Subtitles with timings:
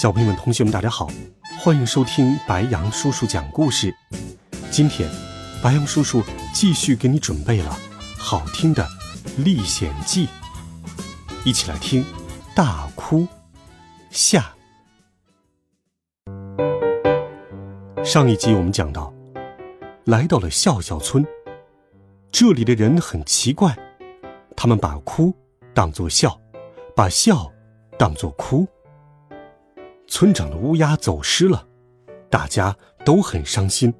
[0.00, 1.10] 小朋友们、同学们，大家好，
[1.58, 3.92] 欢迎收听白羊叔叔讲故事。
[4.70, 5.10] 今天，
[5.60, 6.22] 白羊叔叔
[6.54, 7.76] 继续给你准备了
[8.16, 8.84] 好听的
[9.42, 10.26] 《历险记》，
[11.44, 12.04] 一起来听
[12.54, 13.26] 《大哭
[14.08, 14.54] 下》。
[18.04, 19.12] 上一集我们讲到，
[20.04, 21.26] 来到了笑笑村，
[22.30, 23.76] 这里的人很奇怪，
[24.54, 25.34] 他们把哭
[25.74, 26.40] 当作笑，
[26.94, 27.50] 把笑
[27.98, 28.64] 当作哭。
[30.08, 31.66] 村长的乌鸦走失了，
[32.30, 33.92] 大家都很伤心。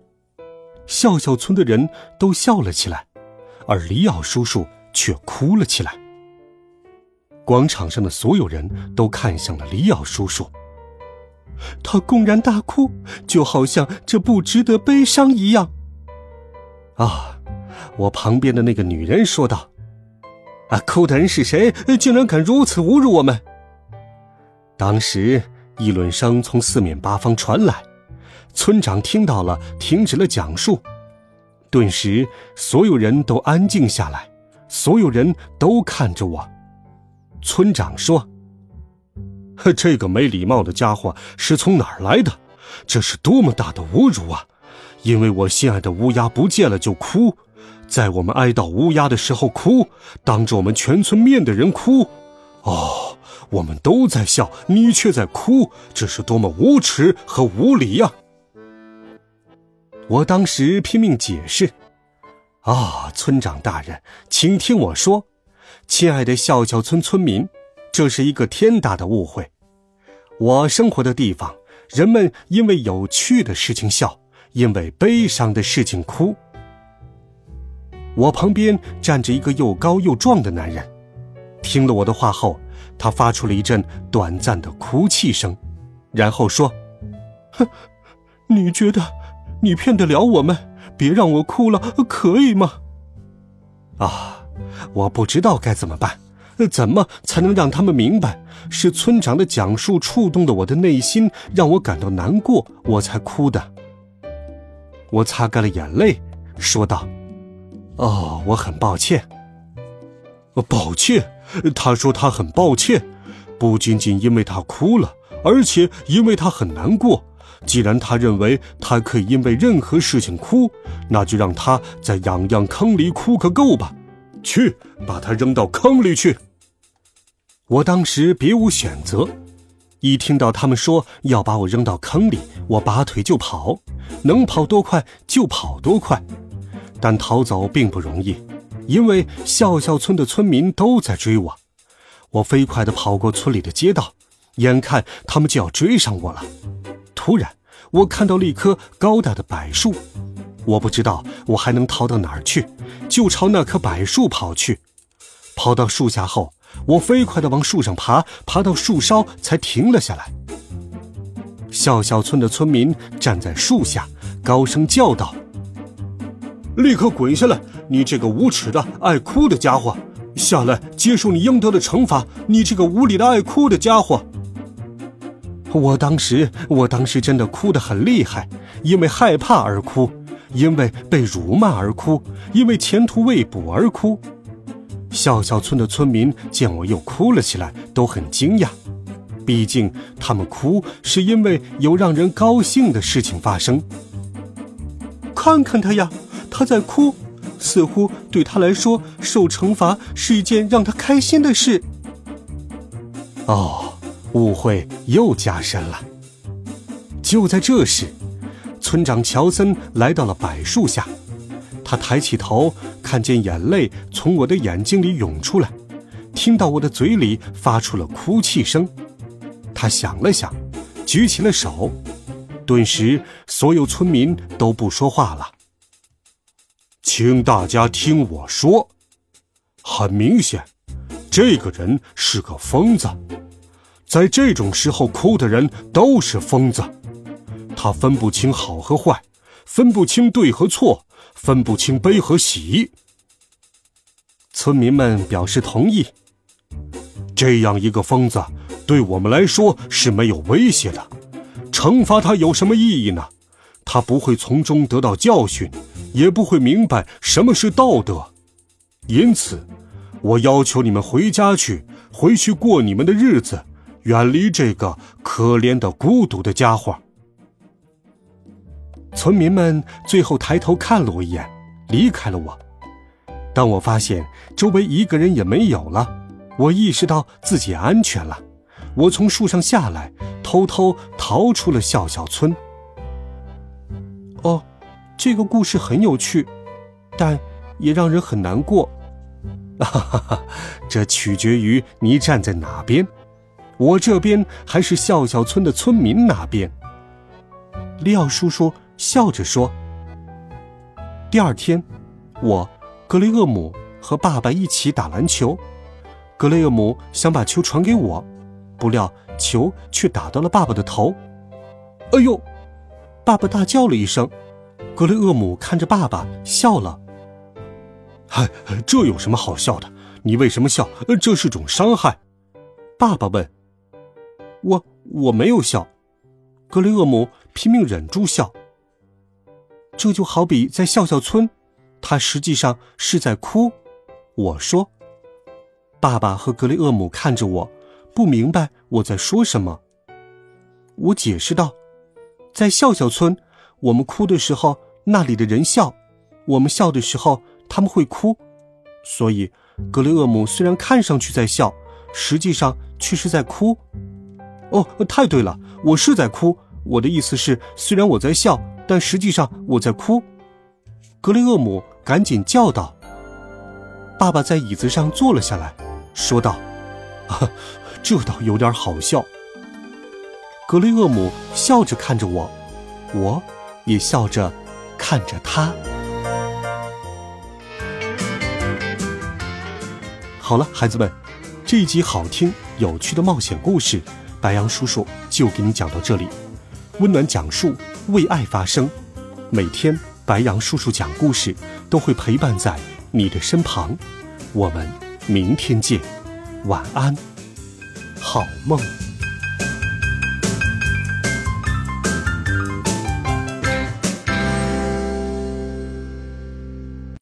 [0.87, 1.87] 笑笑村的人
[2.19, 3.07] 都笑了起来，
[3.67, 5.95] 而里奥叔叔却哭了起来。
[7.45, 10.51] 广场上的所有人都看向了里奥叔叔，
[11.85, 12.91] 他公然大哭，
[13.27, 15.71] 就好像这不值得悲伤一样。
[16.97, 17.39] 啊，
[17.99, 19.71] 我旁边的那个女人说道
[20.71, 21.71] ：“啊，哭的人是谁？
[21.99, 23.43] 竟然敢如此侮辱我们！”
[24.79, 25.43] 当时。
[25.79, 27.83] 议论声从四面八方传来，
[28.53, 30.83] 村长听到了，停止了讲述。
[31.71, 32.27] 顿时，
[32.57, 34.29] 所有人都安静下来，
[34.69, 36.49] 所有人都看着我。
[37.41, 38.29] 村长说
[39.77, 42.33] ：“这个没礼貌的家伙是从哪儿来的？
[42.87, 44.45] 这是多么大的侮辱啊！
[45.03, 47.37] 因为我心爱的乌鸦不见了就哭，
[47.87, 49.87] 在我们哀悼乌鸦的时候哭，
[50.25, 52.09] 当着我们全村面的人哭。
[52.63, 53.15] 哦。”
[53.51, 58.13] 我们都在笑，你却在哭，这是多么无耻和无礼呀！
[60.09, 61.71] 我当时拼命解释
[62.63, 65.27] ：“啊，村长大人，请听我说，
[65.87, 67.49] 亲爱的笑笑村村民，
[67.91, 69.51] 这是一个天大的误会。
[70.39, 71.55] 我生活的地方，
[71.89, 74.21] 人们因为有趣的事情笑，
[74.53, 76.35] 因为悲伤的事情哭。
[78.15, 80.87] 我旁边站着一个又高又壮的男人，
[81.63, 82.61] 听了我的话后。”
[82.99, 85.57] 他发出了一阵短暂的哭泣声，
[86.13, 86.73] 然后说
[87.53, 87.67] ：“哼，
[88.49, 89.01] 你觉得
[89.63, 90.57] 你骗得了我们？
[90.97, 91.79] 别让我哭了，
[92.09, 92.73] 可以吗？”
[93.99, 94.45] 啊，
[94.93, 96.19] 我不知道该怎么办，
[96.71, 98.43] 怎么才能让他们明白？
[98.71, 103.73] 是村长的讲述触动了我的内心，让我感到难过，我才哭的。
[105.11, 106.21] 我擦干了眼泪，
[106.59, 107.07] 说道
[107.97, 109.23] ：“哦，我很抱歉。”
[110.69, 111.25] 抱歉。
[111.75, 113.05] 他说他很抱歉，
[113.59, 115.13] 不仅仅因为他哭了，
[115.45, 117.25] 而且因为他很难过。
[117.67, 120.71] 既然他认为他可以因为任何事情哭，
[121.09, 123.93] 那就让他在痒痒坑里哭个够吧。
[124.43, 124.77] 去，
[125.07, 126.39] 把他扔到坑里去。
[127.67, 129.29] 我当时别无选择，
[130.01, 132.39] 一听到他们说要把我扔到坑里，
[132.69, 133.79] 我拔腿就跑，
[134.23, 136.23] 能跑多快就跑多快。
[137.01, 138.37] 但逃走并不容易。
[138.89, 141.57] 因为笑笑村的村民都在追我，
[142.31, 144.15] 我飞快地跑过村里的街道，
[144.57, 146.43] 眼看他们就要追上我了。
[147.15, 147.51] 突然，
[147.91, 149.95] 我看到了一棵高大的柏树，
[150.65, 152.67] 我不知道我还能逃到哪儿去，
[153.11, 154.81] 就朝那棵柏树跑去。
[155.55, 156.55] 跑到树下后，
[156.87, 160.33] 我飞快地往树上爬，爬到树梢才停了下来。
[161.71, 164.09] 笑笑村的村民站在树下，
[164.43, 165.35] 高声叫道
[166.79, 169.97] ：“立刻滚下来！”你这个无耻的爱哭的家伙，
[170.37, 172.25] 下来接受你应得的惩罚！
[172.47, 174.23] 你这个无理的爱哭的家伙！
[175.73, 178.49] 我当时，我当时真的哭得很厉害，
[178.83, 180.11] 因为害怕而哭，
[180.53, 182.23] 因为被辱骂而哭，
[182.53, 184.21] 因为前途未卜而哭。
[185.11, 188.69] 笑笑村的村民见我又哭了起来，都很惊讶，
[189.47, 193.83] 毕竟他们哭是因为有让人高兴的事情发生。
[195.35, 196.11] 看看他呀，
[196.51, 197.15] 他在哭。
[197.59, 201.83] 似乎对他来说，受惩罚是一件让他开心的事。
[203.47, 203.95] 哦，
[204.33, 206.01] 误会又加深了。
[207.23, 208.07] 就在这时，
[208.81, 211.07] 村长乔森来到了柏树下，
[211.85, 215.71] 他抬起头，看见眼泪从我的眼睛里涌出来，
[216.35, 218.89] 听到我的嘴里发出了哭泣声。
[219.75, 220.55] 他想了想，
[221.05, 221.91] 举起了手，
[222.67, 225.47] 顿时所有村民都不说话了。
[227.21, 228.89] 请大家听我说，
[229.83, 230.65] 很明显，
[231.29, 233.09] 这个人是个疯子。
[234.07, 236.81] 在这种时候哭的人都是疯子。
[237.75, 239.21] 他分不清好和坏，
[239.67, 241.05] 分不清对和错，
[241.35, 242.93] 分不清悲和喜。
[244.53, 246.07] 村民们表示同意。
[247.35, 248.41] 这样一个疯子，
[248.87, 251.05] 对我们来说是没有威胁的。
[251.73, 253.29] 惩罚他有什么意义呢？
[253.85, 255.69] 他不会从中得到教训，
[256.13, 258.25] 也不会明白什么是道德。
[259.07, 259.67] 因此，
[260.21, 263.65] 我要求你们回家去，回去过你们的日子，
[264.03, 266.97] 远离这个可怜的、孤独的家伙。
[269.15, 271.49] 村民们最后抬头看了我一眼，
[271.89, 272.59] 离开了我。
[273.55, 276.09] 当我发现周围一个人也没有了，
[276.59, 278.39] 我意识到自己安全了。
[278.95, 282.55] 我从树上下来，偷偷逃出了笑笑村。
[285.19, 286.47] 这个故事很有趣，
[287.19, 287.37] 但
[287.79, 288.89] 也让人很难过。
[289.81, 290.43] 哈哈哈，
[290.89, 293.07] 这取决于你站在哪边。
[293.77, 296.71] 我这边还是笑笑村的村民那边。
[297.99, 299.71] 利奥叔叔笑着说
[301.31, 301.83] ：“第二天，
[302.41, 302.69] 我
[303.09, 305.59] 格雷厄姆和爸爸一起打篮球。
[306.37, 308.25] 格雷厄姆想把球传给我。”
[308.79, 311.13] 不料球却打到了爸爸的头，
[312.13, 312.41] 哎呦！
[313.25, 314.31] 爸爸大叫了一声。
[314.99, 316.99] 格雷厄姆看着爸爸笑了。
[318.27, 318.51] 嗨，
[318.85, 319.89] 这有什么好笑的？
[320.25, 320.89] 你为什么笑？
[321.21, 322.19] 这是种伤害。
[322.99, 323.49] 爸爸问。
[324.65, 325.87] 我我没有笑。
[326.69, 328.53] 格雷厄姆拼命忍住笑。
[329.97, 331.49] 这就好比在笑笑村，
[332.01, 333.71] 他实际上是在哭。
[334.35, 334.91] 我说。
[336.01, 337.71] 爸爸和格雷厄姆看着我。
[338.13, 339.81] 不明白我在说什么。
[340.97, 341.73] 我解释道
[342.53, 343.37] ：“在笑笑村，
[343.79, 344.77] 我们哭的时候，
[345.11, 345.91] 那里的人笑；
[346.47, 348.37] 我们笑的时候，他们会哭。
[349.03, 349.51] 所以，
[349.91, 351.73] 格雷厄姆虽然看上去在笑，
[352.13, 353.77] 实际上却是在哭。”
[354.71, 356.59] 哦，太对了，我是在哭。
[356.85, 360.23] 我的意思是，虽然我在笑，但实际上我在哭。
[361.23, 362.95] 格雷厄姆赶紧叫道
[364.21, 365.75] ：“爸爸！”在椅子上坐了下来，
[366.13, 366.57] 说道
[367.29, 367.51] ：“啊。”
[368.01, 369.25] 这倒有点好笑。
[370.69, 372.49] 格雷厄姆笑着看着我，
[373.13, 373.43] 我
[373.85, 374.53] 也笑着
[374.99, 375.73] 看着他。
[380.41, 381.11] 好了，孩子们，
[381.65, 384.01] 这一集好听有趣的冒险故事，
[384.41, 386.27] 白杨叔叔就给你讲到这里。
[386.99, 387.75] 温暖讲述，
[388.09, 388.91] 为爱发声。
[389.51, 391.55] 每天白杨叔叔讲故事
[391.89, 392.79] 都会陪伴在
[393.11, 393.97] 你的身旁。
[394.53, 394.91] 我们
[395.27, 396.01] 明天见，
[396.65, 397.17] 晚安。
[398.21, 399.08] 好梦。